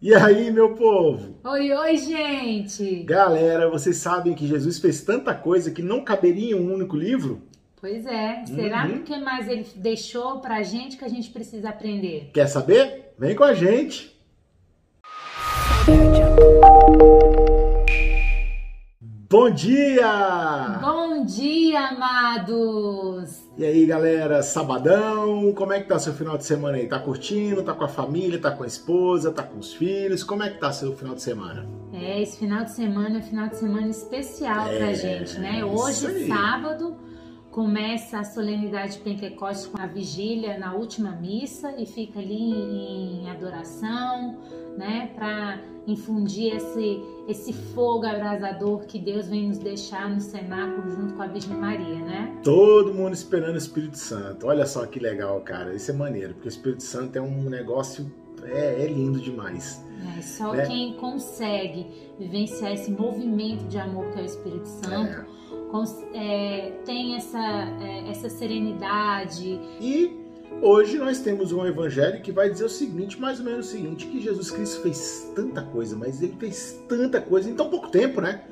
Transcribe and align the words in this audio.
E 0.00 0.14
aí, 0.14 0.48
meu 0.52 0.76
povo? 0.76 1.40
Oi, 1.42 1.72
oi, 1.72 1.96
gente! 1.96 3.02
Galera, 3.02 3.68
vocês 3.68 3.96
sabem 3.96 4.32
que 4.32 4.46
Jesus 4.46 4.78
fez 4.78 5.02
tanta 5.02 5.34
coisa 5.34 5.72
que 5.72 5.82
não 5.82 6.04
caberia 6.04 6.52
em 6.52 6.54
um 6.54 6.72
único 6.72 6.96
livro? 6.96 7.42
Pois 7.80 8.06
é. 8.06 8.44
Será 8.46 8.86
uhum. 8.86 9.02
que 9.02 9.18
mais 9.18 9.48
ele 9.48 9.66
deixou 9.74 10.38
pra 10.38 10.62
gente 10.62 10.96
que 10.96 11.04
a 11.04 11.08
gente 11.08 11.30
precisa 11.30 11.70
aprender? 11.70 12.30
Quer 12.32 12.46
saber? 12.46 13.12
Vem 13.18 13.34
com 13.34 13.42
a 13.42 13.54
gente! 13.54 14.16
Bom 19.28 19.50
dia! 19.50 20.78
Bom 20.80 21.24
dia, 21.24 21.88
amados! 21.88 23.47
E 23.58 23.64
aí, 23.64 23.84
galera, 23.86 24.40
sabadão, 24.40 25.52
como 25.52 25.72
é 25.72 25.80
que 25.80 25.88
tá 25.88 25.98
seu 25.98 26.14
final 26.14 26.38
de 26.38 26.44
semana 26.44 26.76
aí? 26.76 26.86
Tá 26.86 26.96
curtindo? 26.96 27.60
Tá 27.60 27.74
com 27.74 27.82
a 27.82 27.88
família? 27.88 28.40
Tá 28.40 28.52
com 28.52 28.62
a 28.62 28.66
esposa? 28.68 29.32
Tá 29.32 29.42
com 29.42 29.58
os 29.58 29.72
filhos? 29.72 30.22
Como 30.22 30.44
é 30.44 30.50
que 30.50 30.60
tá 30.60 30.70
seu 30.70 30.94
final 30.94 31.16
de 31.16 31.22
semana? 31.22 31.66
É, 31.92 32.22
esse 32.22 32.38
final 32.38 32.62
de 32.62 32.70
semana 32.70 33.16
é 33.16 33.18
um 33.18 33.22
final 33.22 33.48
de 33.48 33.56
semana 33.56 33.88
especial 33.88 34.68
é, 34.68 34.76
pra 34.76 34.92
gente, 34.92 35.40
né? 35.40 35.64
Hoje, 35.64 36.28
sábado, 36.28 36.96
começa 37.58 38.20
a 38.20 38.22
solenidade 38.22 38.92
de 38.92 38.98
Pentecostes 39.00 39.66
com 39.66 39.82
a 39.82 39.86
vigília 39.88 40.56
na 40.56 40.74
última 40.74 41.10
missa 41.10 41.74
e 41.76 41.84
fica 41.84 42.20
ali 42.20 42.52
em 42.52 43.28
adoração, 43.28 44.38
né, 44.76 45.10
para 45.16 45.60
infundir 45.84 46.54
esse 46.54 47.02
esse 47.26 47.52
fogo 47.52 48.06
abrasador 48.06 48.86
que 48.86 48.96
Deus 48.96 49.26
vem 49.26 49.48
nos 49.48 49.58
deixar 49.58 50.08
no 50.08 50.20
cenáculo 50.20 50.88
junto 50.88 51.14
com 51.14 51.22
a 51.22 51.26
Virgem 51.26 51.56
Maria, 51.56 51.96
né? 51.96 52.38
Todo 52.44 52.94
mundo 52.94 53.12
esperando 53.12 53.56
o 53.56 53.58
Espírito 53.58 53.98
Santo. 53.98 54.46
Olha 54.46 54.64
só 54.64 54.86
que 54.86 55.00
legal, 55.00 55.40
cara. 55.40 55.74
Isso 55.74 55.90
é 55.90 55.94
maneiro, 55.94 56.34
porque 56.34 56.46
o 56.46 56.50
Espírito 56.50 56.84
Santo 56.84 57.16
é 57.16 57.20
um 57.20 57.50
negócio 57.50 58.08
é, 58.44 58.84
é 58.84 58.86
lindo 58.86 59.20
demais. 59.20 59.84
É, 60.16 60.22
só 60.22 60.52
né? 60.52 60.64
quem 60.64 60.94
consegue 60.94 61.88
vivenciar 62.20 62.72
esse 62.72 62.90
movimento 62.90 63.64
de 63.64 63.78
amor 63.78 64.06
que 64.12 64.20
é 64.20 64.22
o 64.22 64.26
Espírito 64.26 64.68
Santo 64.68 65.12
é. 65.12 65.26
É, 66.14 66.72
tem 66.84 67.16
essa, 67.16 67.38
é, 67.80 68.10
essa 68.10 68.28
serenidade. 68.28 69.60
E 69.80 70.28
Hoje 70.60 70.98
nós 70.98 71.20
temos 71.20 71.52
um 71.52 71.64
evangelho 71.64 72.20
que 72.20 72.32
vai 72.32 72.50
dizer 72.50 72.64
o 72.64 72.68
seguinte, 72.68 73.20
mais 73.20 73.38
ou 73.38 73.44
menos 73.44 73.68
o 73.68 73.70
seguinte, 73.70 74.06
que 74.06 74.20
Jesus 74.20 74.50
Cristo 74.50 74.82
fez 74.82 75.30
tanta 75.34 75.62
coisa, 75.62 75.94
mas 75.94 76.20
ele 76.20 76.34
fez 76.36 76.80
tanta 76.88 77.20
coisa 77.20 77.48
em 77.48 77.54
tão 77.54 77.70
pouco 77.70 77.88
tempo, 77.90 78.20
né? 78.20 78.42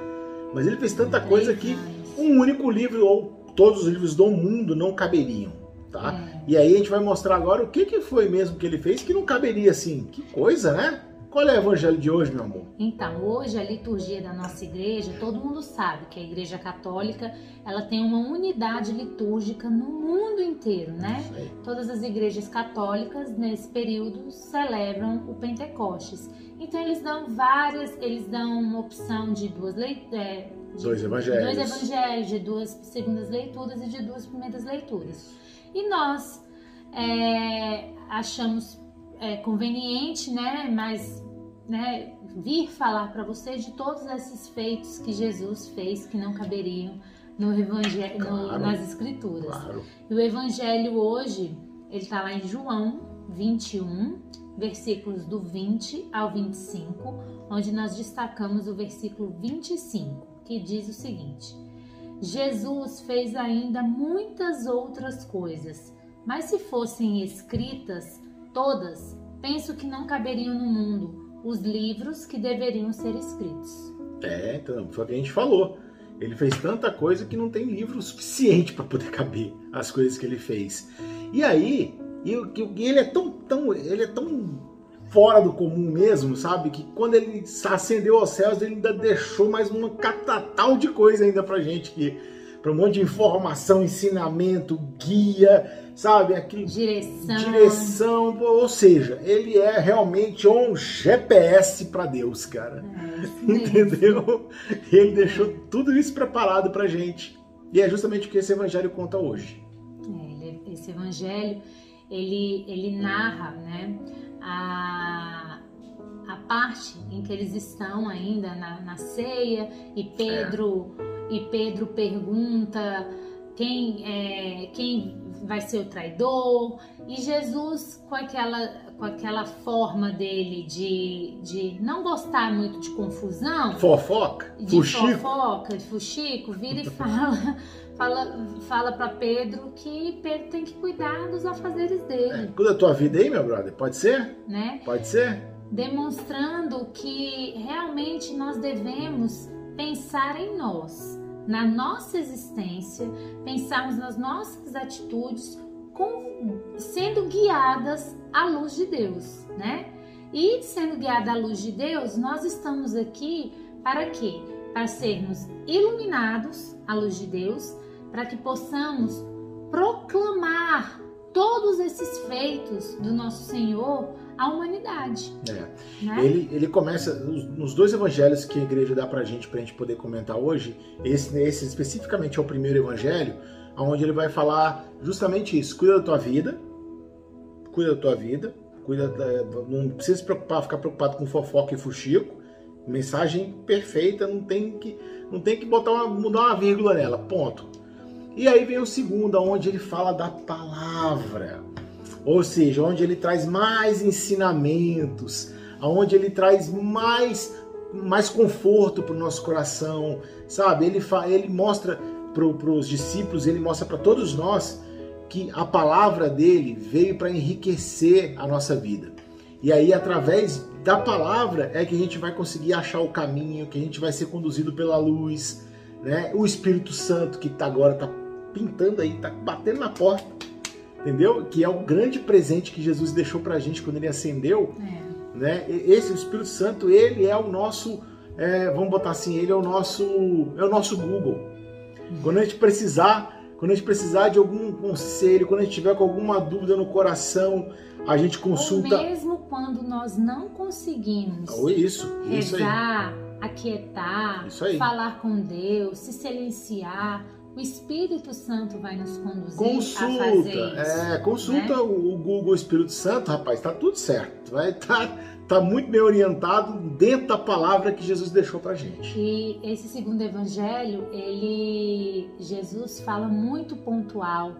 Mas 0.54 0.66
ele 0.66 0.76
fez 0.76 0.92
tanta 0.92 1.20
coisa 1.20 1.52
que 1.52 1.76
um 2.16 2.38
único 2.38 2.70
livro 2.70 3.04
ou 3.04 3.52
todos 3.56 3.82
os 3.82 3.88
livros 3.88 4.14
do 4.14 4.30
mundo 4.30 4.76
não 4.76 4.94
caberiam, 4.94 5.52
tá? 5.90 6.14
É. 6.14 6.42
E 6.46 6.56
aí 6.56 6.74
a 6.74 6.78
gente 6.78 6.90
vai 6.90 7.00
mostrar 7.00 7.34
agora 7.34 7.64
o 7.64 7.68
que, 7.68 7.84
que 7.84 8.00
foi 8.00 8.28
mesmo 8.28 8.56
que 8.56 8.66
ele 8.66 8.78
fez 8.78 9.02
que 9.02 9.12
não 9.12 9.24
caberia 9.24 9.72
assim. 9.72 10.06
Que 10.12 10.22
coisa, 10.22 10.72
né? 10.72 11.02
Qual 11.36 11.46
é 11.46 11.52
o 11.52 11.60
evangelho 11.60 11.98
de 11.98 12.10
hoje, 12.10 12.32
meu 12.32 12.44
amor? 12.44 12.62
Então, 12.78 13.22
hoje 13.22 13.58
a 13.58 13.62
liturgia 13.62 14.22
da 14.22 14.32
nossa 14.32 14.64
igreja, 14.64 15.12
todo 15.20 15.38
mundo 15.38 15.60
sabe 15.60 16.06
que 16.06 16.18
a 16.18 16.22
igreja 16.22 16.56
católica, 16.56 17.30
ela 17.62 17.82
tem 17.82 18.02
uma 18.02 18.26
unidade 18.26 18.90
litúrgica 18.90 19.68
no 19.68 19.84
mundo 19.84 20.40
inteiro, 20.40 20.92
né? 20.94 21.22
Todas 21.62 21.90
as 21.90 22.02
igrejas 22.02 22.48
católicas 22.48 23.36
nesse 23.36 23.68
período 23.68 24.30
celebram 24.30 25.28
o 25.28 25.34
Pentecostes. 25.34 26.30
Então 26.58 26.80
eles 26.80 27.02
dão 27.02 27.28
várias, 27.28 27.94
eles 28.00 28.26
dão 28.28 28.58
uma 28.58 28.80
opção 28.80 29.34
de 29.34 29.48
duas 29.48 29.76
leituras, 29.76 30.14
é, 30.14 30.50
dois 30.80 31.04
evangelhos. 31.04 31.54
Dois 31.54 31.70
evangelhos, 31.70 32.28
de 32.28 32.38
duas 32.38 32.70
segundas 32.70 33.28
leituras 33.28 33.82
e 33.82 33.88
de 33.90 34.02
duas 34.02 34.24
primeiras 34.24 34.64
leituras. 34.64 35.36
E 35.74 35.86
nós 35.86 36.42
é, 36.94 37.90
achamos 38.08 38.80
é, 39.20 39.36
conveniente, 39.36 40.30
né? 40.30 40.70
Mas 40.74 41.25
né, 41.68 42.14
vir 42.36 42.68
falar 42.68 43.12
para 43.12 43.24
vocês 43.24 43.64
de 43.64 43.72
todos 43.72 44.06
esses 44.06 44.48
feitos 44.48 44.98
que 44.98 45.12
Jesus 45.12 45.68
fez 45.68 46.06
que 46.06 46.16
não 46.16 46.32
caberiam 46.32 47.00
no 47.38 47.58
evangelho, 47.58 48.18
claro, 48.18 48.58
nas 48.58 48.80
escrituras. 48.80 49.46
Claro. 49.46 49.82
E 50.08 50.14
o 50.14 50.20
evangelho 50.20 50.96
hoje, 50.96 51.56
ele 51.90 52.02
está 52.02 52.22
lá 52.22 52.32
em 52.32 52.46
João 52.46 53.00
21, 53.30 54.22
versículos 54.56 55.26
do 55.26 55.40
20 55.40 56.08
ao 56.12 56.32
25, 56.32 57.14
onde 57.50 57.72
nós 57.72 57.96
destacamos 57.96 58.68
o 58.68 58.74
versículo 58.74 59.36
25, 59.40 60.26
que 60.44 60.60
diz 60.60 60.88
o 60.88 60.92
seguinte: 60.92 61.54
Jesus 62.22 63.00
fez 63.00 63.34
ainda 63.34 63.82
muitas 63.82 64.66
outras 64.66 65.24
coisas, 65.24 65.92
mas 66.24 66.46
se 66.46 66.58
fossem 66.58 67.22
escritas 67.22 68.22
todas, 68.54 69.18
penso 69.42 69.74
que 69.76 69.86
não 69.86 70.06
caberiam 70.06 70.54
no 70.54 70.64
mundo 70.64 71.25
os 71.46 71.60
livros 71.60 72.26
que 72.26 72.36
deveriam 72.36 72.92
ser 72.92 73.14
escritos. 73.14 73.94
É, 74.20 74.56
então, 74.56 74.88
foi 74.90 75.04
o 75.04 75.06
que 75.06 75.14
a 75.14 75.16
gente 75.16 75.30
falou. 75.30 75.78
Ele 76.20 76.34
fez 76.34 76.58
tanta 76.58 76.90
coisa 76.90 77.24
que 77.24 77.36
não 77.36 77.48
tem 77.48 77.66
livro 77.66 78.02
suficiente 78.02 78.72
para 78.72 78.84
poder 78.84 79.10
caber 79.12 79.54
as 79.72 79.92
coisas 79.92 80.18
que 80.18 80.26
ele 80.26 80.38
fez. 80.38 80.90
E 81.32 81.44
aí, 81.44 81.96
ele 82.24 82.98
é 82.98 83.04
tão, 83.04 83.30
tão, 83.30 83.72
ele 83.72 84.02
é 84.02 84.06
tão 84.08 84.58
fora 85.10 85.40
do 85.40 85.52
comum 85.52 85.92
mesmo, 85.92 86.34
sabe? 86.34 86.70
Que 86.70 86.82
quando 86.96 87.14
ele 87.14 87.44
ascendeu 87.66 88.18
aos 88.18 88.30
céus, 88.30 88.60
ele 88.60 88.74
ainda 88.74 88.92
deixou 88.92 89.48
mais 89.48 89.70
uma 89.70 89.90
catatal 89.90 90.76
de 90.76 90.88
coisa 90.88 91.24
ainda 91.24 91.44
pra 91.44 91.60
gente 91.60 91.92
que 91.92 92.18
para 92.66 92.72
um 92.72 92.78
monte 92.78 92.94
de 92.94 93.02
informação, 93.02 93.84
ensinamento, 93.84 94.76
guia, 94.98 95.92
sabe? 95.94 96.34
Aquilo, 96.34 96.66
direção. 96.66 97.36
Direção, 97.36 98.42
ou 98.42 98.68
seja, 98.68 99.20
ele 99.22 99.56
é 99.56 99.78
realmente 99.78 100.48
um 100.48 100.74
GPS 100.74 101.84
para 101.84 102.06
Deus, 102.06 102.44
cara. 102.44 102.84
É, 103.46 103.46
Entendeu? 103.52 104.48
Ele 104.90 105.12
deixou 105.12 105.46
tudo 105.70 105.96
isso 105.96 106.12
preparado 106.12 106.70
para 106.70 106.88
gente. 106.88 107.38
E 107.72 107.80
é 107.80 107.88
justamente 107.88 108.26
o 108.26 108.30
que 108.32 108.38
esse 108.38 108.52
evangelho 108.52 108.90
conta 108.90 109.16
hoje. 109.16 109.62
É, 110.42 110.72
esse 110.72 110.90
evangelho, 110.90 111.62
ele, 112.10 112.64
ele 112.66 112.96
narra, 112.96 113.52
né? 113.52 113.96
A, 114.42 115.60
a 116.26 116.36
parte 116.48 116.98
em 117.12 117.22
que 117.22 117.32
eles 117.32 117.54
estão 117.54 118.08
ainda 118.08 118.56
na, 118.56 118.80
na 118.80 118.96
ceia 118.96 119.70
e 119.94 120.02
Pedro 120.16 120.96
é 120.98 121.05
e 121.30 121.40
Pedro 121.50 121.86
pergunta 121.86 123.08
quem, 123.56 124.04
é, 124.04 124.66
quem 124.66 125.18
vai 125.44 125.60
ser 125.60 125.78
o 125.78 125.84
traidor, 125.86 126.78
e 127.08 127.20
Jesus, 127.20 128.04
com 128.08 128.14
aquela, 128.14 128.68
com 128.98 129.04
aquela 129.04 129.44
forma 129.44 130.10
dele 130.10 130.64
de, 130.64 131.38
de 131.42 131.78
não 131.80 132.02
gostar 132.02 132.52
muito 132.52 132.80
de 132.80 132.90
confusão, 132.90 133.76
fofoca, 133.78 134.54
de 134.58 134.70
fuxico. 134.70 135.06
fofoca, 135.18 135.76
de 135.76 135.84
fuxico, 135.84 136.52
vira 136.52 136.80
e 136.80 136.84
fala. 136.90 137.56
Fala, 137.96 138.46
fala 138.68 138.92
para 138.92 139.08
Pedro 139.08 139.72
que 139.74 140.20
Pedro 140.22 140.50
tem 140.50 140.64
que 140.66 140.74
cuidar 140.74 141.30
dos 141.30 141.46
afazeres 141.46 142.02
dele. 142.02 142.42
É, 142.42 142.46
cuida 142.48 142.74
da 142.74 142.78
tua 142.78 142.92
vida 142.92 143.18
aí, 143.18 143.30
meu 143.30 143.42
brother. 143.42 143.72
Pode 143.72 143.96
ser? 143.96 144.36
Né? 144.46 144.82
Pode 144.84 145.06
ser? 145.06 145.42
Demonstrando 145.72 146.84
que 146.92 147.52
realmente 147.56 148.34
nós 148.34 148.58
devemos 148.58 149.48
pensar 149.76 150.40
em 150.40 150.56
nós, 150.56 151.18
na 151.46 151.66
nossa 151.66 152.18
existência, 152.18 153.08
pensarmos 153.44 153.96
nas 153.96 154.16
nossas 154.16 154.74
atitudes, 154.74 155.60
com, 155.92 156.60
sendo 156.76 157.26
guiadas 157.26 158.16
à 158.32 158.46
luz 158.46 158.74
de 158.74 158.86
Deus, 158.86 159.46
né? 159.58 159.92
E 160.32 160.62
sendo 160.62 160.96
guiada 160.96 161.32
à 161.32 161.36
luz 161.36 161.58
de 161.58 161.72
Deus, 161.72 162.16
nós 162.16 162.44
estamos 162.44 162.94
aqui 162.94 163.52
para 163.82 164.10
quê? 164.10 164.42
Para 164.74 164.86
sermos 164.86 165.46
iluminados 165.66 166.76
à 166.86 166.94
luz 166.94 167.18
de 167.18 167.26
Deus, 167.26 167.74
para 168.10 168.26
que 168.26 168.36
possamos 168.36 169.24
proclamar 169.70 171.00
todos 171.32 171.78
esses 171.78 172.18
feitos 172.26 172.94
do 172.96 173.12
nosso 173.12 173.44
Senhor 173.44 174.14
à 174.38 174.48
humanidade. 174.48 175.32
É. 175.48 176.04
Né? 176.04 176.24
Ele, 176.24 176.48
ele 176.52 176.66
começa, 176.66 177.14
nos 177.14 177.74
dois 177.74 177.92
evangelhos 177.92 178.44
que 178.44 178.58
a 178.58 178.62
igreja 178.62 178.94
dá 178.94 179.06
pra 179.06 179.24
gente, 179.24 179.48
pra 179.48 179.60
gente 179.60 179.74
poder 179.74 179.96
comentar 179.96 180.36
hoje, 180.36 180.76
esse, 181.04 181.36
esse 181.38 181.64
especificamente 181.64 182.38
é 182.38 182.42
o 182.42 182.44
primeiro 182.44 182.78
evangelho, 182.78 183.36
onde 183.76 184.04
ele 184.04 184.12
vai 184.12 184.28
falar 184.28 184.86
justamente 185.02 185.58
isso: 185.58 185.76
cuida 185.76 185.98
da 185.98 186.02
tua 186.02 186.18
vida, 186.18 186.58
cuida 187.72 187.94
da 187.94 188.00
tua 188.00 188.14
vida, 188.14 188.54
cuida 188.84 189.08
da, 189.08 189.44
não 189.68 189.90
precisa 189.90 190.18
se 190.18 190.24
preocupar, 190.24 190.62
ficar 190.62 190.78
preocupado 190.78 191.16
com 191.16 191.26
fofoca 191.26 191.74
e 191.74 191.78
fuxico. 191.78 192.36
Mensagem 192.86 193.52
perfeita, 193.66 194.28
não 194.28 194.42
tem 194.42 194.78
que, 194.78 194.96
não 195.30 195.40
tem 195.40 195.58
que 195.58 195.66
botar 195.66 195.90
uma, 195.90 196.06
mudar 196.06 196.40
uma 196.40 196.56
vírgula 196.56 196.94
nela, 196.94 197.18
ponto. 197.18 197.66
E 198.36 198.46
aí 198.46 198.64
vem 198.64 198.78
o 198.78 198.86
segundo, 198.86 199.42
onde 199.42 199.68
ele 199.68 199.78
fala 199.78 200.12
da 200.12 200.28
palavra 200.28 201.64
ou 202.26 202.42
seja, 202.42 202.82
onde 202.82 203.04
ele 203.04 203.14
traz 203.14 203.46
mais 203.46 204.02
ensinamentos, 204.02 205.52
onde 205.80 206.16
ele 206.16 206.28
traz 206.28 206.68
mais 206.68 207.54
mais 207.94 208.28
conforto 208.28 209.00
para 209.00 209.14
o 209.14 209.18
nosso 209.18 209.42
coração, 209.44 210.20
sabe? 210.48 210.86
Ele, 210.86 211.02
ele 211.28 211.48
mostra 211.48 211.98
para 212.34 212.44
os 212.44 212.88
discípulos, 212.88 213.46
ele 213.46 213.60
mostra 213.60 213.86
para 213.86 213.96
todos 213.96 214.34
nós 214.34 214.82
que 215.28 215.50
a 215.54 215.64
palavra 215.64 216.28
dele 216.28 216.74
veio 216.74 217.16
para 217.16 217.30
enriquecer 217.30 218.34
a 218.36 218.46
nossa 218.46 218.74
vida. 218.76 219.12
E 219.62 219.72
aí, 219.72 219.92
através 219.92 220.68
da 220.84 220.98
palavra 220.98 221.70
é 221.74 221.84
que 221.84 221.94
a 221.94 221.98
gente 221.98 222.18
vai 222.18 222.32
conseguir 222.32 222.74
achar 222.74 223.00
o 223.00 223.08
caminho, 223.08 223.66
que 223.66 223.78
a 223.78 223.82
gente 223.82 223.98
vai 223.98 224.12
ser 224.12 224.26
conduzido 224.26 224.72
pela 224.72 224.96
luz, 224.96 225.64
né? 226.02 226.30
O 226.34 226.44
Espírito 226.44 226.92
Santo 226.92 227.38
que 227.38 227.48
tá 227.48 227.66
agora 227.66 227.94
tá 227.94 228.08
pintando 228.52 229.00
aí, 229.00 229.14
tá 229.18 229.30
batendo 229.30 229.80
na 229.80 229.88
porta, 229.88 230.26
entendeu? 231.06 231.44
Que 231.44 231.62
é 231.62 231.68
o 231.68 231.84
grande 231.84 232.18
presente 232.18 232.72
que 232.72 232.82
Jesus 232.82 233.12
deixou 233.12 233.40
pra 233.40 233.60
gente 233.60 233.80
quando 233.80 233.96
ele 233.96 234.08
acendeu, 234.08 234.74
é. 234.80 235.38
né? 235.38 235.64
Esse 235.68 236.10
o 236.10 236.16
Espírito 236.16 236.48
Santo, 236.48 236.90
ele 236.90 237.26
é 237.26 237.36
o 237.36 237.48
nosso, 237.48 238.02
é, 238.36 238.68
vamos 238.72 238.90
botar 238.90 239.10
assim, 239.10 239.36
ele 239.36 239.52
é 239.52 239.54
o 239.54 239.62
nosso, 239.62 240.02
é 240.56 240.64
o 240.64 240.68
nosso 240.68 240.96
Google. 240.96 241.34
Uhum. 241.34 242.22
Quando 242.24 242.38
a 242.38 242.44
gente 242.44 242.56
precisar, 242.56 243.40
quando 243.56 243.70
a 243.70 243.74
gente 243.74 243.84
precisar 243.84 244.30
de 244.30 244.38
algum 244.38 244.72
conselho, 244.72 245.46
quando 245.46 245.60
a 245.60 245.62
gente 245.62 245.74
tiver 245.74 245.94
com 245.94 246.02
alguma 246.02 246.40
dúvida 246.40 246.76
no 246.76 246.86
coração, 246.86 247.68
a 248.06 248.16
gente 248.16 248.38
consulta. 248.38 248.96
Ou 248.96 249.02
mesmo 249.04 249.38
quando 249.48 249.82
nós 249.82 250.18
não 250.18 250.48
conseguimos 250.48 251.50
oh, 251.56 251.70
isso, 251.70 252.06
rezar, 252.28 253.14
isso 253.14 253.26
aquietar, 253.40 254.48
falar 254.76 255.20
com 255.20 255.40
Deus, 255.40 255.98
se 255.98 256.12
silenciar, 256.12 257.24
o 257.56 257.60
Espírito 257.60 258.34
Santo 258.34 258.78
vai 258.78 258.96
nos 258.96 259.16
conduzir 259.16 259.56
consulta, 259.56 260.04
a 260.04 260.18
fazer 260.18 260.66
isso. 260.66 260.76
É, 260.76 261.18
consulta 261.18 261.76
né? 261.76 261.82
o 261.82 262.18
Google 262.18 262.54
Espírito 262.54 262.92
Santo, 262.92 263.30
rapaz, 263.30 263.60
tá 263.60 263.72
tudo 263.72 263.96
certo. 263.96 264.52
Vai 264.52 264.74
tá, 264.74 265.16
tá 265.48 265.58
muito 265.58 265.90
bem 265.90 266.02
orientado 266.02 266.78
dentro 266.90 267.28
da 267.28 267.38
palavra 267.38 267.92
que 267.92 268.04
Jesus 268.04 268.30
deixou 268.30 268.60
pra 268.60 268.74
gente. 268.74 269.18
E 269.18 269.58
esse 269.62 269.88
segundo 269.88 270.20
evangelho, 270.20 271.08
ele 271.10 272.28
Jesus 272.38 273.00
fala 273.00 273.26
muito 273.26 273.74
pontual. 273.74 274.54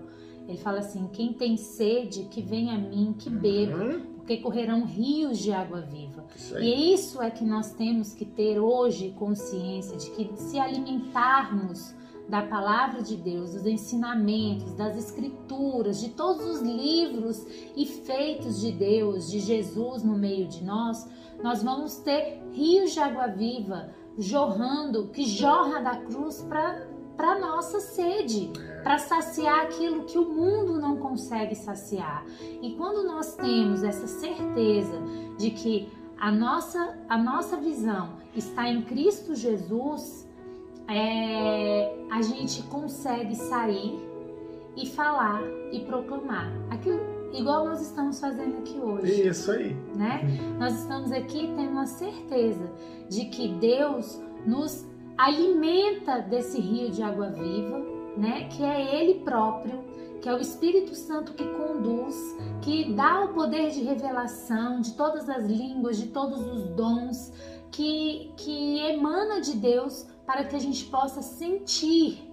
Ele 0.49 0.57
fala 0.57 0.79
assim: 0.79 1.07
quem 1.13 1.35
tem 1.35 1.59
sede, 1.59 2.25
que 2.31 2.41
vem 2.41 2.71
a 2.71 2.79
mim, 2.79 3.15
que 3.19 3.29
beba, 3.29 3.85
uhum. 3.85 4.01
porque 4.17 4.39
correrão 4.39 4.87
rios 4.87 5.39
de 5.39 5.53
água 5.53 5.83
viva. 5.83 6.25
E 6.59 6.95
isso 6.95 7.21
é 7.21 7.31
que 7.31 7.45
nós 7.45 7.73
temos 7.73 8.15
que 8.15 8.25
ter 8.25 8.59
hoje 8.59 9.13
consciência 9.19 9.99
de 9.99 10.11
que 10.13 10.31
se 10.37 10.59
alimentarmos 10.59 11.95
da 12.29 12.43
palavra 12.43 13.03
de 13.03 13.17
Deus, 13.17 13.53
dos 13.53 13.67
ensinamentos, 13.67 14.75
das 14.75 14.97
escrituras, 14.97 16.01
de 16.01 16.11
todos 16.11 16.45
os 16.45 16.61
livros 16.61 17.47
e 17.77 17.87
feitos 17.87 18.61
de 18.61 18.73
Deus, 18.73 19.31
de 19.31 19.39
Jesus 19.39 20.03
no 20.03 20.19
meio 20.19 20.49
de 20.49 20.65
nós, 20.65 21.09
nós 21.43 21.63
vamos 21.63 21.97
ter 21.99 22.43
rios 22.53 22.93
de 22.93 23.01
água 23.01 23.29
viva 23.29 23.91
jorrando, 24.19 25.09
que 25.09 25.25
jorra 25.25 25.81
da 25.81 25.97
cruz 25.97 26.43
para 26.43 27.39
nossa 27.39 27.81
sede, 27.81 28.51
para 28.83 28.99
saciar 28.99 29.61
aquilo 29.61 30.05
que 30.05 30.19
o 30.19 30.25
mundo 30.25 30.81
não 30.81 30.97
consegue 30.97 31.55
saciar. 31.55 32.25
E 32.63 32.75
quando 32.77 33.07
nós 33.07 33.37
temos 33.37 33.83
essa 33.83 34.07
certeza 34.07 35.01
de 35.37 35.51
que 35.51 35.89
a 36.19 36.33
nossa 36.33 36.99
a 37.09 37.19
nossa 37.19 37.59
visão 37.59 38.15
está 38.35 38.69
em 38.69 38.83
Cristo 38.83 39.35
Jesus, 39.35 40.26
é, 40.89 41.95
a 42.11 42.23
gente 42.23 42.63
consegue 42.65 43.35
sair 43.35 43.99
e 44.77 44.87
falar 44.87 45.43
e 45.73 45.81
proclamar 45.81 46.53
aquilo 46.71 47.17
igual 47.33 47.65
nós 47.65 47.81
estamos 47.81 48.21
fazendo 48.21 48.59
aqui 48.59 48.79
hoje. 48.79 49.29
Isso 49.29 49.51
aí. 49.51 49.75
Né? 49.95 50.23
Nós 50.59 50.81
estamos 50.81 51.13
aqui 51.13 51.53
tendo 51.57 51.79
a 51.79 51.87
certeza 51.87 52.71
de 53.09 53.27
que 53.27 53.49
Deus 53.49 54.21
nos 54.47 54.87
alimenta 55.17 56.21
desse 56.21 56.61
rio 56.61 56.91
de 56.91 57.03
água 57.03 57.31
viva, 57.31 57.79
né? 58.17 58.49
Que 58.49 58.63
é 58.63 59.01
Ele 59.01 59.21
próprio, 59.21 59.83
que 60.21 60.29
é 60.29 60.35
o 60.35 60.39
Espírito 60.39 60.95
Santo 60.95 61.33
que 61.33 61.45
conduz, 61.45 62.17
que 62.61 62.93
dá 62.93 63.25
o 63.25 63.29
poder 63.29 63.71
de 63.71 63.83
revelação 63.83 64.81
de 64.81 64.93
todas 64.93 65.29
as 65.29 65.45
línguas, 65.45 65.97
de 65.97 66.09
todos 66.09 66.39
os 66.41 66.69
dons, 66.71 67.33
que, 67.71 68.31
que 68.37 68.79
emana 68.81 69.41
de 69.41 69.57
Deus 69.57 70.07
para 70.27 70.45
que 70.45 70.57
a 70.57 70.59
gente 70.59 70.85
possa 70.87 71.23
sentir 71.23 72.31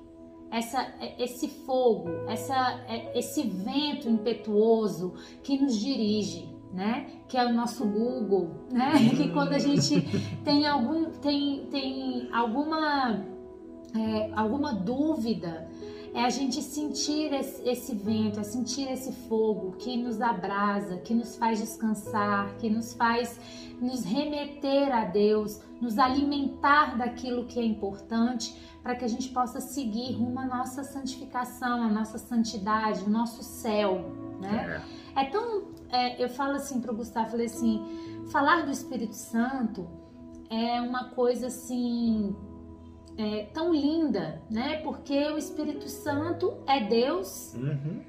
essa, 0.50 0.94
esse 1.18 1.48
fogo, 1.48 2.10
essa, 2.28 2.80
esse 3.16 3.44
vento 3.44 4.10
impetuoso 4.10 5.14
que 5.44 5.60
nos 5.60 5.80
dirige, 5.80 6.50
né? 6.72 7.08
Que 7.28 7.38
é 7.38 7.46
o 7.46 7.54
nosso 7.54 7.86
Google, 7.86 8.52
né? 8.72 8.94
Que 9.16 9.30
quando 9.30 9.54
a 9.54 9.60
gente 9.60 10.02
tem 10.44 10.68
algum 10.68 11.12
tem, 11.12 11.68
tem 11.72 12.30
alguma 12.32 13.26
é, 13.96 14.32
alguma 14.34 14.74
dúvida 14.74 15.68
é 16.14 16.24
a 16.24 16.30
gente 16.30 16.62
sentir 16.62 17.34
esse, 17.34 17.68
esse, 17.68 17.96
vento, 17.96 18.40
é 18.40 18.44
sentir 18.44 18.90
esse 18.92 19.12
fogo 19.28 19.72
que 19.78 19.98
nos 19.98 20.22
abrasa, 20.22 20.98
que 20.98 21.14
nos 21.14 21.36
faz 21.36 21.60
descansar, 21.60 22.56
que 22.58 22.70
nos 22.70 22.94
faz 22.94 23.40
nos 23.82 24.04
remeter 24.04 24.94
a 24.94 25.06
Deus, 25.06 25.60
nos 25.82 25.98
alimentar 25.98 26.98
daquilo 26.98 27.46
que 27.46 27.60
é 27.60 27.64
importante 27.64 28.56
para 28.82 28.96
que 28.96 29.04
a 29.04 29.08
gente 29.08 29.30
possa 29.30 29.60
seguir 29.60 30.14
rumo 30.14 30.40
à 30.40 30.46
nossa 30.46 30.84
santificação, 30.84 31.82
à 31.84 31.90
nossa 31.90 32.18
santidade, 32.18 33.04
o 33.04 33.10
nosso 33.10 33.42
céu, 33.42 34.12
né? 34.40 34.84
É, 35.16 35.22
é 35.24 35.26
tão, 35.30 35.64
é, 35.90 36.24
eu 36.24 36.30
falo 36.30 36.56
assim 36.56 36.80
para 36.80 36.92
o 36.92 36.96
Gustavo, 36.96 37.32
falei 37.32 37.48
assim, 37.48 37.82
falar 38.32 38.66
do 38.66 38.72
Espírito 38.72 39.16
Santo 39.16 39.88
é 40.50 40.80
uma 40.82 41.10
coisa 41.10 41.48
assim 41.48 42.36
é, 43.18 43.46
tão 43.54 43.74
linda, 43.74 44.42
né? 44.50 44.78
Porque 44.78 45.18
o 45.32 45.38
Espírito 45.38 45.88
Santo 45.88 46.58
é 46.68 46.80
Deus, 46.84 47.54
uhum. 47.54 48.02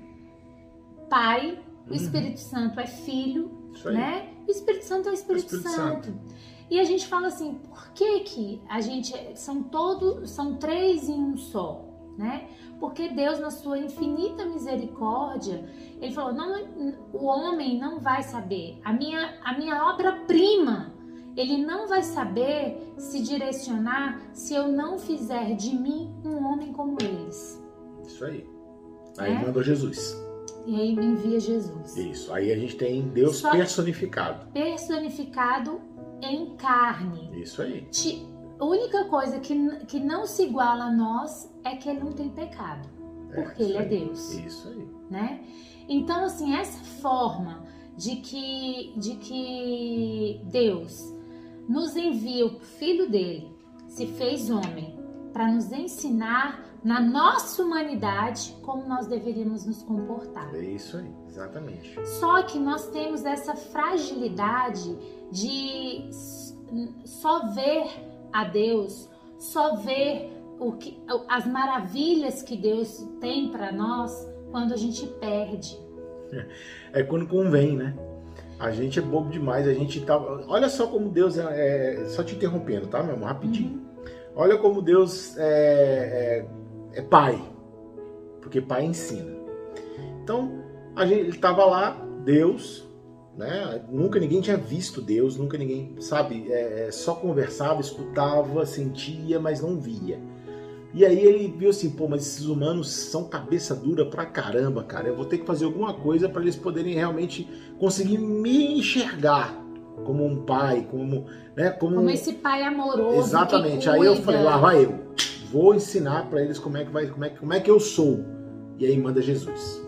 Pai, 1.08 1.58
o 1.86 1.90
uhum. 1.90 1.96
Espírito 1.96 2.40
Santo 2.40 2.80
é 2.80 2.86
Filho, 2.86 3.50
né? 3.84 4.30
O 4.46 4.50
Espírito 4.50 4.84
Santo 4.84 5.08
é 5.08 5.12
o 5.12 5.14
Espírito, 5.14 5.52
o 5.52 5.56
Espírito 5.56 5.68
Santo. 5.68 6.06
Santo. 6.06 6.44
E 6.70 6.80
a 6.80 6.84
gente 6.84 7.06
fala 7.06 7.28
assim, 7.28 7.54
por 7.54 7.90
que 7.90 8.20
que 8.20 8.62
a 8.68 8.80
gente 8.80 9.14
são 9.38 9.62
todos, 9.62 10.30
são 10.30 10.56
três 10.56 11.08
em 11.08 11.20
um 11.20 11.36
só, 11.36 11.84
né? 12.16 12.48
Porque 12.80 13.08
Deus 13.08 13.38
na 13.38 13.50
sua 13.50 13.78
infinita 13.78 14.44
misericórdia, 14.46 15.68
ele 16.00 16.12
falou, 16.12 16.32
não, 16.32 16.96
o 17.12 17.26
homem 17.26 17.78
não 17.78 18.00
vai 18.00 18.22
saber. 18.22 18.80
A 18.84 18.92
minha 18.92 19.38
a 19.44 19.56
minha 19.56 19.86
obra-prima 19.86 20.93
ele 21.36 21.64
não 21.64 21.88
vai 21.88 22.02
saber 22.02 22.94
se 22.96 23.22
direcionar 23.22 24.20
se 24.32 24.54
eu 24.54 24.68
não 24.68 24.98
fizer 24.98 25.54
de 25.56 25.74
mim 25.74 26.14
um 26.24 26.44
homem 26.44 26.72
como 26.72 26.96
eles. 27.02 27.62
Isso 28.06 28.24
aí. 28.24 28.46
Aí 29.18 29.32
é? 29.32 29.38
mandou 29.38 29.62
Jesus. 29.62 30.16
E 30.66 30.80
aí 30.80 30.96
me 30.96 31.04
envia 31.04 31.38
Jesus. 31.38 31.96
Isso. 31.96 32.32
Aí 32.32 32.52
a 32.52 32.56
gente 32.56 32.76
tem 32.76 33.02
Deus 33.08 33.36
Só 33.36 33.50
personificado. 33.50 34.50
Personificado 34.52 35.80
em 36.22 36.56
carne. 36.56 37.30
Isso 37.40 37.60
aí. 37.62 37.86
A 38.58 38.64
única 38.64 39.04
coisa 39.06 39.40
que, 39.40 39.54
que 39.86 39.98
não 39.98 40.26
se 40.26 40.44
iguala 40.44 40.84
a 40.84 40.92
nós 40.92 41.52
é 41.64 41.76
que 41.76 41.88
ele 41.88 42.00
não 42.00 42.12
tem 42.12 42.30
pecado. 42.30 42.88
É, 43.32 43.42
porque 43.42 43.62
ele 43.64 43.74
é 43.74 43.78
aí. 43.80 43.84
é 43.84 43.88
Deus. 43.88 44.32
Isso 44.32 44.68
aí. 44.68 44.88
Né? 45.10 45.40
Então, 45.88 46.24
assim, 46.24 46.54
essa 46.54 46.82
forma 47.02 47.64
de 47.96 48.16
que, 48.16 48.94
de 48.96 49.16
que 49.16 50.40
Deus 50.44 51.13
nos 51.68 51.96
envia 51.96 52.46
o 52.46 52.60
Filho 52.60 53.08
dele, 53.08 53.54
se 53.88 54.06
fez 54.06 54.50
homem, 54.50 54.98
para 55.32 55.50
nos 55.50 55.72
ensinar 55.72 56.64
na 56.84 57.00
nossa 57.00 57.62
humanidade 57.62 58.54
como 58.62 58.86
nós 58.86 59.06
deveríamos 59.06 59.64
nos 59.64 59.82
comportar. 59.82 60.54
É 60.54 60.62
isso 60.62 60.98
aí, 60.98 61.10
exatamente. 61.26 61.98
Só 62.06 62.42
que 62.42 62.58
nós 62.58 62.88
temos 62.90 63.24
essa 63.24 63.56
fragilidade 63.56 64.96
de 65.32 66.08
só 67.04 67.48
ver 67.48 67.86
a 68.32 68.44
Deus, 68.44 69.08
só 69.38 69.76
ver 69.76 70.30
o 70.58 70.72
que, 70.72 71.02
as 71.28 71.46
maravilhas 71.46 72.42
que 72.42 72.56
Deus 72.56 73.08
tem 73.20 73.50
para 73.50 73.72
nós 73.72 74.12
quando 74.50 74.72
a 74.72 74.76
gente 74.76 75.06
perde. 75.06 75.82
É 76.92 77.02
quando 77.02 77.26
convém, 77.26 77.76
né? 77.76 77.92
A 78.58 78.70
gente 78.70 78.98
é 78.98 79.02
bobo 79.02 79.30
demais, 79.30 79.66
a 79.66 79.74
gente 79.74 80.00
tá. 80.00 80.16
Olha 80.16 80.68
só 80.68 80.86
como 80.86 81.08
Deus 81.08 81.38
é. 81.38 82.02
é... 82.02 82.04
Só 82.06 82.22
te 82.22 82.34
interrompendo, 82.34 82.86
tá, 82.86 83.02
meu 83.02 83.14
amor? 83.14 83.26
Rapidinho. 83.28 83.70
Uhum. 83.70 83.84
Olha 84.36 84.58
como 84.58 84.82
Deus 84.82 85.36
é, 85.36 86.44
é, 86.94 86.98
é, 86.98 87.02
pai. 87.02 87.40
Porque 88.40 88.60
pai 88.60 88.84
ensina. 88.84 89.32
Então, 90.22 90.64
a 90.96 91.06
gente, 91.06 91.20
ele 91.20 91.38
tava 91.38 91.64
lá, 91.64 91.90
Deus, 92.24 92.88
né? 93.36 93.84
Nunca 93.88 94.18
ninguém 94.18 94.40
tinha 94.40 94.56
visto 94.56 95.00
Deus, 95.00 95.36
nunca 95.36 95.56
ninguém, 95.56 95.94
sabe, 96.00 96.50
é, 96.52 96.90
só 96.90 97.14
conversava, 97.14 97.80
escutava, 97.80 98.64
sentia, 98.66 99.38
mas 99.38 99.60
não 99.60 99.78
via. 99.78 100.20
E 100.94 101.04
aí 101.04 101.18
ele 101.18 101.52
viu 101.58 101.70
assim, 101.70 101.90
pô, 101.90 102.06
mas 102.06 102.22
esses 102.22 102.46
humanos 102.46 102.88
são 102.88 103.24
cabeça 103.24 103.74
dura 103.74 104.06
pra 104.06 104.24
caramba, 104.24 104.84
cara. 104.84 105.08
Eu 105.08 105.16
vou 105.16 105.24
ter 105.24 105.38
que 105.38 105.44
fazer 105.44 105.64
alguma 105.64 105.92
coisa 105.92 106.28
para 106.28 106.40
eles 106.40 106.54
poderem 106.54 106.94
realmente 106.94 107.48
conseguir 107.80 108.16
me 108.16 108.78
enxergar 108.78 109.60
como 110.04 110.24
um 110.24 110.44
pai, 110.44 110.86
como, 110.88 111.26
né, 111.56 111.70
como, 111.70 111.96
como 111.96 112.10
esse 112.10 112.34
pai 112.34 112.62
amoroso. 112.62 113.18
Exatamente. 113.18 113.90
Aí 113.90 114.04
eu 114.04 114.16
falei, 114.16 114.42
lá 114.44 114.56
vai 114.56 114.84
eu. 114.84 115.00
Vou 115.50 115.74
ensinar 115.74 116.30
para 116.30 116.40
eles 116.40 116.60
como 116.60 116.76
é 116.76 116.84
que 116.84 116.92
vai, 116.92 117.08
como 117.08 117.24
é, 117.24 117.28
como 117.30 117.52
é 117.52 117.58
que 117.58 117.70
eu 117.70 117.80
sou. 117.80 118.24
E 118.78 118.86
aí 118.86 118.96
manda 118.96 119.20
Jesus. 119.20 119.82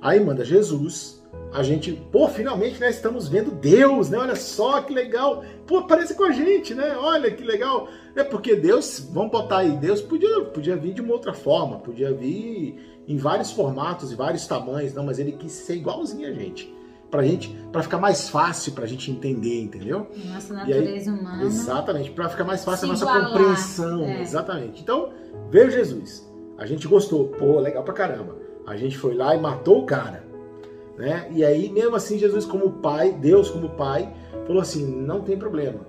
Aí 0.00 0.20
manda 0.20 0.44
Jesus 0.44 1.19
a 1.52 1.62
gente, 1.64 1.92
pô, 1.92 2.28
finalmente, 2.28 2.80
né, 2.80 2.90
estamos 2.90 3.26
vendo 3.28 3.50
Deus, 3.50 4.08
né? 4.08 4.18
Olha 4.18 4.36
só 4.36 4.80
que 4.82 4.94
legal. 4.94 5.44
Pô, 5.66 5.78
aparece 5.78 6.14
com 6.14 6.22
a 6.22 6.30
gente, 6.30 6.74
né? 6.74 6.96
Olha 6.96 7.30
que 7.30 7.42
legal. 7.42 7.88
É 8.14 8.22
porque 8.22 8.54
Deus, 8.54 9.08
vamos 9.12 9.32
botar 9.32 9.58
aí, 9.58 9.72
Deus 9.72 10.00
podia, 10.00 10.42
podia 10.42 10.76
vir 10.76 10.94
de 10.94 11.00
uma 11.00 11.12
outra 11.12 11.34
forma, 11.34 11.78
podia 11.78 12.12
vir 12.12 13.02
em 13.06 13.16
vários 13.16 13.50
formatos 13.50 14.12
e 14.12 14.14
vários 14.14 14.46
tamanhos, 14.46 14.94
não, 14.94 15.04
mas 15.04 15.18
ele 15.18 15.32
quis 15.32 15.50
ser 15.50 15.74
igualzinho 15.74 16.28
a 16.28 16.32
gente. 16.32 16.72
Pra 17.10 17.24
gente, 17.24 17.48
para 17.72 17.82
ficar 17.82 17.98
mais 17.98 18.28
fácil 18.28 18.70
pra 18.70 18.86
gente 18.86 19.10
entender, 19.10 19.62
entendeu? 19.62 20.06
Nossa 20.26 20.54
natureza 20.54 21.10
aí, 21.10 21.18
humana. 21.18 21.42
Exatamente, 21.42 22.12
para 22.12 22.28
ficar 22.28 22.44
mais 22.44 22.64
fácil 22.64 22.84
a 22.86 22.88
nossa 22.92 23.04
igualar. 23.04 23.28
compreensão, 23.30 24.04
é. 24.04 24.22
exatamente. 24.22 24.80
Então, 24.80 25.12
veio 25.50 25.68
Jesus. 25.68 26.30
A 26.56 26.64
gente 26.66 26.86
gostou, 26.86 27.26
pô, 27.26 27.58
legal 27.58 27.82
pra 27.82 27.92
caramba. 27.92 28.36
A 28.64 28.76
gente 28.76 28.96
foi 28.96 29.14
lá 29.14 29.34
e 29.34 29.40
matou 29.40 29.80
o 29.80 29.86
cara 29.86 30.29
né? 31.00 31.28
E 31.32 31.42
aí, 31.42 31.70
mesmo 31.72 31.96
assim, 31.96 32.18
Jesus 32.18 32.44
como 32.44 32.72
pai, 32.72 33.10
Deus 33.12 33.50
como 33.50 33.70
pai, 33.70 34.12
falou 34.46 34.60
assim: 34.60 34.84
não 34.84 35.22
tem 35.22 35.38
problema. 35.38 35.80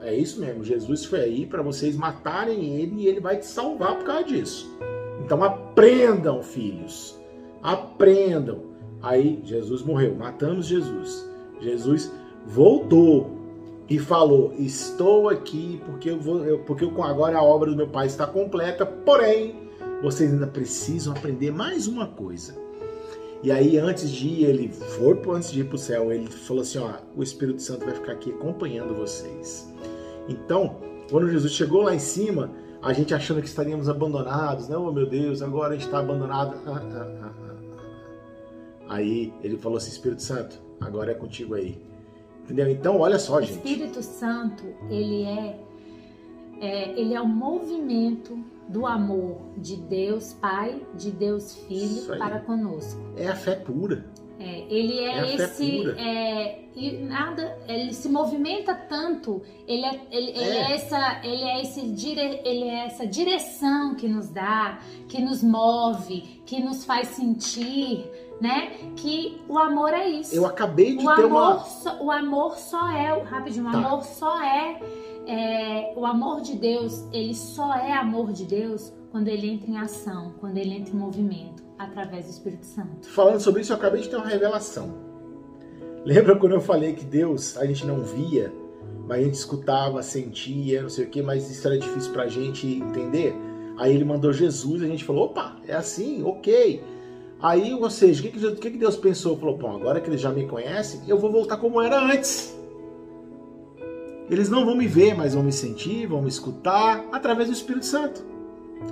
É 0.00 0.14
isso 0.14 0.40
mesmo, 0.40 0.64
Jesus 0.64 1.04
foi 1.04 1.20
aí 1.20 1.46
para 1.46 1.60
vocês 1.60 1.96
matarem 1.96 2.76
ele 2.76 3.02
e 3.02 3.06
ele 3.06 3.20
vai 3.20 3.36
te 3.36 3.46
salvar 3.46 3.96
por 3.96 4.04
causa 4.04 4.24
disso. 4.24 4.74
Então 5.22 5.44
aprendam, 5.44 6.42
filhos. 6.42 7.18
Aprendam. 7.62 8.62
Aí 9.02 9.40
Jesus 9.44 9.82
morreu, 9.82 10.14
matamos 10.14 10.66
Jesus. 10.66 11.28
Jesus 11.60 12.10
voltou 12.46 13.36
e 13.86 13.98
falou: 13.98 14.54
Estou 14.56 15.28
aqui 15.28 15.82
porque 15.84 16.10
eu 16.10 16.18
vou, 16.18 16.42
eu, 16.44 16.60
porque 16.60 16.84
eu, 16.84 17.02
agora 17.02 17.36
a 17.36 17.42
obra 17.42 17.70
do 17.70 17.76
meu 17.76 17.88
pai 17.88 18.06
está 18.06 18.26
completa, 18.26 18.86
porém, 18.86 19.68
vocês 20.00 20.32
ainda 20.32 20.46
precisam 20.46 21.12
aprender 21.12 21.50
mais 21.50 21.86
uma 21.86 22.06
coisa 22.06 22.67
e 23.42 23.52
aí, 23.52 23.78
antes 23.78 24.10
de 24.10 24.26
ir, 24.26 24.44
ele 24.44 24.68
foi 24.68 25.16
antes 25.34 25.52
de 25.52 25.60
ir 25.60 25.64
para 25.64 25.76
o 25.76 25.78
céu, 25.78 26.12
ele 26.12 26.26
falou 26.26 26.62
assim: 26.62 26.78
ó, 26.78 26.94
o 27.16 27.22
Espírito 27.22 27.62
Santo 27.62 27.84
vai 27.84 27.94
ficar 27.94 28.12
aqui 28.12 28.30
acompanhando 28.32 28.94
vocês. 28.94 29.72
Então, 30.28 30.76
quando 31.08 31.30
Jesus 31.30 31.52
chegou 31.52 31.82
lá 31.82 31.94
em 31.94 32.00
cima, 32.00 32.50
a 32.82 32.92
gente 32.92 33.14
achando 33.14 33.40
que 33.40 33.46
estaríamos 33.46 33.88
abandonados, 33.88 34.68
né? 34.68 34.76
Oh 34.76 34.90
meu 34.90 35.06
Deus, 35.08 35.40
agora 35.40 35.74
a 35.74 35.76
gente 35.76 35.86
está 35.86 36.00
abandonado. 36.00 36.56
Ah, 36.66 36.82
ah, 36.82 37.32
ah, 37.46 37.54
aí 38.88 39.32
ele 39.40 39.56
falou 39.56 39.78
assim: 39.78 39.90
Espírito 39.90 40.22
Santo, 40.22 40.60
agora 40.80 41.12
é 41.12 41.14
contigo 41.14 41.54
aí. 41.54 41.80
Entendeu? 42.42 42.68
Então, 42.68 42.98
olha 42.98 43.20
só, 43.20 43.40
gente. 43.40 43.52
O 43.52 43.56
Espírito 43.56 44.02
Santo, 44.02 44.64
ele 44.90 45.22
é, 45.22 45.60
é 46.60 47.00
ele 47.00 47.14
é 47.14 47.20
o 47.20 47.28
movimento 47.28 48.36
do 48.68 48.86
amor 48.86 49.38
de 49.56 49.76
Deus 49.76 50.34
Pai, 50.34 50.80
de 50.94 51.10
Deus 51.10 51.54
Filho 51.66 52.18
para 52.18 52.40
conosco. 52.40 53.00
É 53.16 53.28
a 53.28 53.34
fé 53.34 53.54
pura. 53.54 54.04
É, 54.40 54.66
ele 54.70 55.00
é, 55.00 55.18
é 55.18 55.34
esse 55.34 55.90
é, 55.98 56.60
e 56.76 56.92
nada, 56.98 57.58
ele 57.66 57.92
se 57.92 58.08
movimenta 58.08 58.72
tanto, 58.72 59.42
ele 59.66 59.84
é, 59.84 60.00
ele, 60.12 60.30
é. 60.30 60.42
ele 60.42 60.56
é 60.58 60.72
essa, 60.74 61.20
ele 61.24 61.42
é 61.42 61.62
esse 61.62 61.88
dire, 61.88 62.40
ele 62.44 62.68
é 62.68 62.86
essa 62.86 63.04
direção 63.04 63.96
que 63.96 64.06
nos 64.06 64.28
dá, 64.28 64.78
que 65.08 65.20
nos 65.20 65.42
move, 65.42 66.40
que 66.46 66.62
nos 66.62 66.84
faz 66.84 67.08
sentir, 67.08 68.08
né? 68.40 68.70
Que 68.94 69.42
o 69.48 69.58
amor 69.58 69.92
é 69.92 70.08
isso. 70.08 70.36
Eu 70.36 70.46
acabei 70.46 70.96
de 70.96 71.04
o 71.04 71.16
ter 71.16 71.24
amor 71.24 71.54
uma 71.54 71.58
só, 71.58 72.00
o 72.00 72.10
amor 72.12 72.56
só 72.58 72.88
é, 72.92 73.20
rapidinho, 73.22 73.66
o 73.66 73.72
tá. 73.72 73.78
amor 73.78 74.04
só 74.04 74.40
é 74.40 74.80
é, 75.28 75.92
o 75.94 76.06
amor 76.06 76.40
de 76.40 76.56
Deus, 76.56 77.04
ele 77.12 77.34
só 77.34 77.74
é 77.74 77.92
amor 77.92 78.32
de 78.32 78.44
Deus 78.46 78.92
quando 79.10 79.28
ele 79.28 79.50
entra 79.50 79.70
em 79.70 79.76
ação, 79.76 80.32
quando 80.40 80.56
ele 80.56 80.74
entra 80.74 80.94
em 80.94 80.98
movimento, 80.98 81.62
através 81.78 82.24
do 82.24 82.30
Espírito 82.30 82.64
Santo. 82.64 83.06
Falando 83.08 83.38
sobre 83.38 83.60
isso, 83.60 83.72
eu 83.72 83.76
acabei 83.76 84.00
de 84.00 84.08
ter 84.08 84.16
uma 84.16 84.26
revelação. 84.26 84.94
Lembra 86.04 86.34
quando 86.36 86.52
eu 86.52 86.60
falei 86.60 86.94
que 86.94 87.04
Deus 87.04 87.58
a 87.58 87.66
gente 87.66 87.84
não 87.84 88.02
via, 88.02 88.50
mas 89.06 89.20
a 89.20 89.22
gente 89.22 89.34
escutava, 89.34 90.02
sentia, 90.02 90.82
não 90.82 90.88
sei 90.88 91.04
o 91.04 91.08
que, 91.08 91.20
mas 91.20 91.50
isso 91.50 91.66
era 91.66 91.78
difícil 91.78 92.12
pra 92.12 92.26
gente 92.26 92.66
entender? 92.66 93.36
Aí 93.76 93.94
ele 93.94 94.04
mandou 94.04 94.32
Jesus, 94.32 94.82
a 94.82 94.86
gente 94.86 95.04
falou, 95.04 95.26
opa, 95.26 95.56
é 95.66 95.74
assim, 95.74 96.22
ok. 96.22 96.82
Aí, 97.40 97.72
ou 97.72 97.90
seja, 97.90 98.26
o 98.26 98.56
que, 98.56 98.70
que, 98.70 98.78
Deus 98.78 98.96
pensou? 98.96 99.36
Falou, 99.36 99.56
bom, 99.56 99.76
agora 99.76 100.00
que 100.00 100.08
eles 100.08 100.20
já 100.20 100.30
me 100.30 100.46
conhecem, 100.46 101.02
eu 101.06 101.18
vou 101.18 101.30
voltar 101.30 101.58
como 101.58 101.80
era 101.80 102.00
antes. 102.00 102.57
Eles 104.30 104.48
não 104.48 104.64
vão 104.64 104.76
me 104.76 104.86
ver, 104.86 105.14
mas 105.14 105.34
vão 105.34 105.42
me 105.42 105.52
sentir, 105.52 106.06
vão 106.06 106.22
me 106.22 106.28
escutar 106.28 107.04
através 107.12 107.48
do 107.48 107.54
Espírito 107.54 107.86
Santo. 107.86 108.24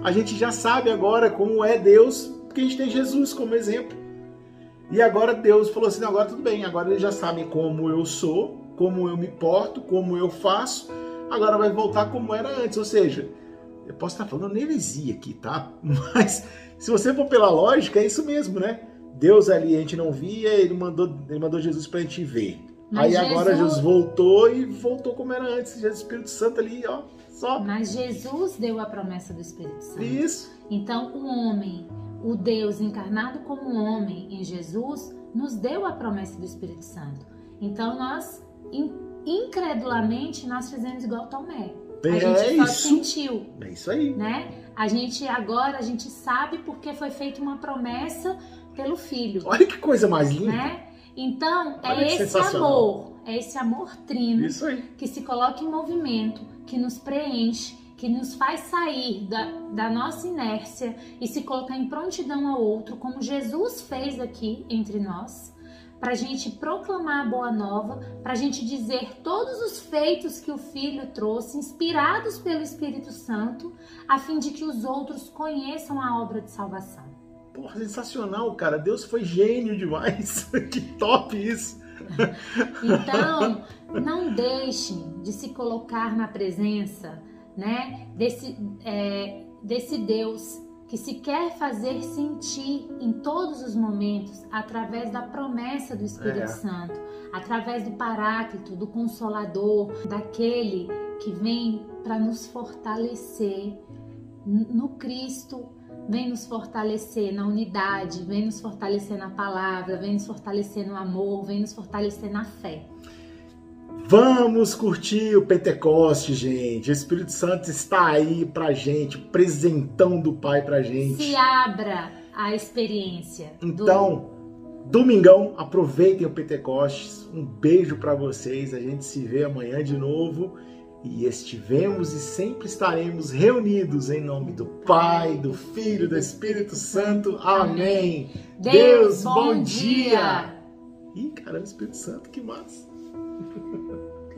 A 0.02 0.10
gente 0.10 0.34
já 0.36 0.50
sabe 0.50 0.90
agora 0.90 1.30
como 1.30 1.64
é 1.64 1.78
Deus, 1.78 2.32
porque 2.46 2.60
a 2.60 2.64
gente 2.64 2.76
tem 2.76 2.90
Jesus 2.90 3.32
como 3.34 3.54
exemplo. 3.54 3.96
E 4.90 5.02
agora 5.02 5.34
Deus 5.34 5.70
falou 5.70 5.88
assim: 5.88 6.04
agora 6.04 6.28
tudo 6.28 6.42
bem, 6.42 6.64
agora 6.64 6.88
eles 6.88 7.02
já 7.02 7.12
sabem 7.12 7.46
como 7.48 7.90
eu 7.90 8.04
sou, 8.04 8.60
como 8.76 9.08
eu 9.08 9.16
me 9.16 9.28
porto, 9.28 9.80
como 9.80 10.16
eu 10.16 10.30
faço. 10.30 10.90
Agora 11.30 11.58
vai 11.58 11.70
voltar 11.70 12.10
como 12.10 12.34
era 12.34 12.48
antes. 12.48 12.78
Ou 12.78 12.84
seja, 12.84 13.28
eu 13.86 13.94
posso 13.94 14.14
estar 14.14 14.26
falando 14.26 14.56
heresia 14.56 15.14
aqui, 15.14 15.34
tá? 15.34 15.72
Mas 16.14 16.44
se 16.78 16.90
você 16.90 17.12
for 17.12 17.26
pela 17.26 17.50
lógica, 17.50 18.00
é 18.00 18.06
isso 18.06 18.24
mesmo, 18.24 18.60
né? 18.60 18.80
Deus 19.14 19.48
ali 19.48 19.74
a 19.74 19.80
gente 19.80 19.96
não 19.96 20.12
via, 20.12 20.50
ele 20.50 20.74
mandou, 20.74 21.18
ele 21.28 21.38
mandou 21.38 21.60
Jesus 21.60 21.86
para 21.86 22.00
a 22.00 22.02
gente 22.02 22.22
ver. 22.22 22.58
Mas 22.90 23.04
Aí 23.04 23.12
Jesus... 23.12 23.30
agora 23.30 23.56
Jesus 23.56 23.80
voltou 23.80 24.54
e 24.54 24.64
voltou 24.64 25.14
como 25.14 25.32
era 25.32 25.44
antes. 25.44 25.80
Jesus 25.80 25.98
Espírito 25.98 26.30
Santo 26.30 26.60
ali, 26.60 26.86
ó, 26.86 27.02
só. 27.30 27.60
Mas 27.60 27.92
Jesus 27.92 28.56
deu 28.56 28.80
a 28.80 28.86
promessa 28.86 29.34
do 29.34 29.40
Espírito 29.40 29.80
Santo. 29.82 30.02
Isso. 30.02 30.50
Então 30.70 31.12
o 31.14 31.26
homem, 31.26 31.86
o 32.22 32.36
Deus 32.36 32.80
encarnado 32.80 33.40
como 33.40 33.74
homem 33.74 34.28
em 34.30 34.44
Jesus, 34.44 35.14
nos 35.34 35.56
deu 35.56 35.84
a 35.84 35.92
promessa 35.92 36.38
do 36.38 36.44
Espírito 36.44 36.82
Santo. 36.82 37.26
Então 37.60 37.98
nós, 37.98 38.42
incredulamente, 39.26 40.46
nós 40.46 40.70
fizemos 40.70 41.04
igual 41.04 41.26
Tomé. 41.26 41.74
A 42.04 42.08
é 42.08 42.20
gente 42.20 42.56
só 42.56 42.64
isso. 42.64 42.88
sentiu. 42.88 43.46
É 43.60 43.68
isso 43.70 43.90
aí. 43.90 44.14
Né? 44.14 44.70
A 44.76 44.86
gente 44.86 45.26
agora, 45.26 45.78
a 45.78 45.82
gente 45.82 46.08
sabe 46.08 46.58
porque 46.58 46.92
foi 46.94 47.10
feita 47.10 47.40
uma 47.40 47.58
promessa 47.58 48.38
pelo 48.74 48.96
Filho. 48.96 49.42
Olha 49.44 49.66
que 49.66 49.78
coisa 49.78 50.06
mais 50.06 50.30
linda. 50.30 50.52
Né? 50.52 50.85
Então, 51.16 51.80
Olha 51.82 52.04
é 52.04 52.14
esse 52.14 52.38
amor, 52.38 53.12
é 53.24 53.38
esse 53.38 53.56
amor 53.56 53.96
trino 54.06 54.46
que 54.98 55.06
se 55.06 55.22
coloca 55.22 55.64
em 55.64 55.68
movimento, 55.68 56.42
que 56.66 56.76
nos 56.76 56.98
preenche, 56.98 57.74
que 57.96 58.08
nos 58.08 58.34
faz 58.34 58.60
sair 58.60 59.26
da, 59.26 59.50
da 59.72 59.90
nossa 59.90 60.28
inércia 60.28 60.94
e 61.18 61.26
se 61.26 61.42
colocar 61.42 61.76
em 61.76 61.88
prontidão 61.88 62.46
ao 62.46 62.62
outro, 62.62 62.96
como 62.96 63.22
Jesus 63.22 63.80
fez 63.80 64.20
aqui 64.20 64.66
entre 64.68 65.00
nós, 65.00 65.54
para 65.98 66.12
a 66.12 66.14
gente 66.14 66.50
proclamar 66.50 67.26
a 67.26 67.30
boa 67.30 67.50
nova, 67.50 67.96
para 68.22 68.32
a 68.32 68.36
gente 68.36 68.66
dizer 68.66 69.22
todos 69.22 69.58
os 69.62 69.80
feitos 69.80 70.38
que 70.38 70.50
o 70.50 70.58
Filho 70.58 71.06
trouxe, 71.06 71.56
inspirados 71.56 72.38
pelo 72.38 72.60
Espírito 72.60 73.10
Santo, 73.10 73.72
a 74.06 74.18
fim 74.18 74.38
de 74.38 74.50
que 74.50 74.64
os 74.64 74.84
outros 74.84 75.30
conheçam 75.30 75.98
a 75.98 76.20
obra 76.20 76.42
de 76.42 76.50
salvação. 76.50 77.15
Porra, 77.56 77.78
sensacional, 77.78 78.54
cara. 78.54 78.78
Deus 78.78 79.02
foi 79.02 79.24
gênio 79.24 79.78
demais. 79.78 80.44
que 80.70 80.80
top 80.98 81.34
isso. 81.34 81.80
Então, 82.82 83.64
não 83.94 84.34
deixem 84.34 85.22
de 85.22 85.32
se 85.32 85.48
colocar 85.48 86.14
na 86.14 86.28
presença, 86.28 87.18
né, 87.56 88.06
desse, 88.14 88.58
é, 88.84 89.42
desse 89.62 89.96
Deus 89.96 90.62
que 90.86 90.98
se 90.98 91.14
quer 91.14 91.56
fazer 91.58 92.02
sentir 92.02 92.88
em 93.00 93.12
todos 93.14 93.62
os 93.62 93.74
momentos 93.74 94.44
através 94.52 95.10
da 95.10 95.22
promessa 95.22 95.96
do 95.96 96.04
Espírito 96.04 96.42
é. 96.42 96.46
Santo, 96.46 96.94
através 97.32 97.84
do 97.84 97.92
Paráclito, 97.92 98.76
do 98.76 98.86
Consolador, 98.86 99.92
daquele 100.06 100.88
que 101.20 101.32
vem 101.32 101.84
para 102.04 102.18
nos 102.18 102.46
fortalecer 102.46 103.76
no 104.44 104.90
Cristo 104.90 105.75
vem 106.08 106.28
nos 106.28 106.46
fortalecer 106.46 107.32
na 107.34 107.46
unidade, 107.46 108.22
vem 108.22 108.46
nos 108.46 108.60
fortalecer 108.60 109.18
na 109.18 109.30
palavra, 109.30 109.96
vem 109.96 110.14
nos 110.14 110.26
fortalecer 110.26 110.86
no 110.86 110.96
amor, 110.96 111.44
vem 111.44 111.60
nos 111.60 111.72
fortalecer 111.72 112.30
na 112.30 112.44
fé. 112.44 112.86
Vamos 114.08 114.74
curtir 114.74 115.36
o 115.36 115.44
Pentecoste, 115.44 116.32
gente. 116.32 116.90
O 116.90 116.92
Espírito 116.92 117.32
Santo 117.32 117.70
está 117.70 118.06
aí 118.06 118.44
pra 118.44 118.72
gente, 118.72 119.18
presentão 119.18 120.20
do 120.20 120.32
Pai 120.32 120.62
pra 120.62 120.80
gente. 120.80 121.22
Se 121.22 121.34
abra 121.34 122.12
a 122.32 122.54
experiência. 122.54 123.52
Então, 123.60 124.30
do... 124.84 124.90
domingão, 124.90 125.54
aproveitem 125.56 126.24
o 126.24 126.30
Pentecostes. 126.30 127.28
Um 127.34 127.44
beijo 127.44 127.96
para 127.96 128.14
vocês. 128.14 128.72
A 128.72 128.78
gente 128.78 129.04
se 129.04 129.24
vê 129.24 129.42
amanhã 129.42 129.82
de 129.82 129.96
novo 129.96 130.56
e 131.06 131.26
estivemos 131.26 132.12
e 132.12 132.18
sempre 132.18 132.66
estaremos 132.66 133.30
reunidos 133.30 134.10
em 134.10 134.20
nome 134.20 134.52
do 134.52 134.66
Pai, 134.66 135.36
do 135.36 135.54
Filho, 135.54 136.08
do 136.08 136.18
Espírito 136.18 136.74
Santo. 136.74 137.38
Amém. 137.38 138.30
Deus, 138.58 139.22
bom 139.22 139.62
dia. 139.62 140.54
Ih, 141.14 141.30
caramba, 141.30 141.64
Espírito 141.64 141.96
Santo, 141.96 142.30
que 142.30 142.40
massa. 142.40 142.95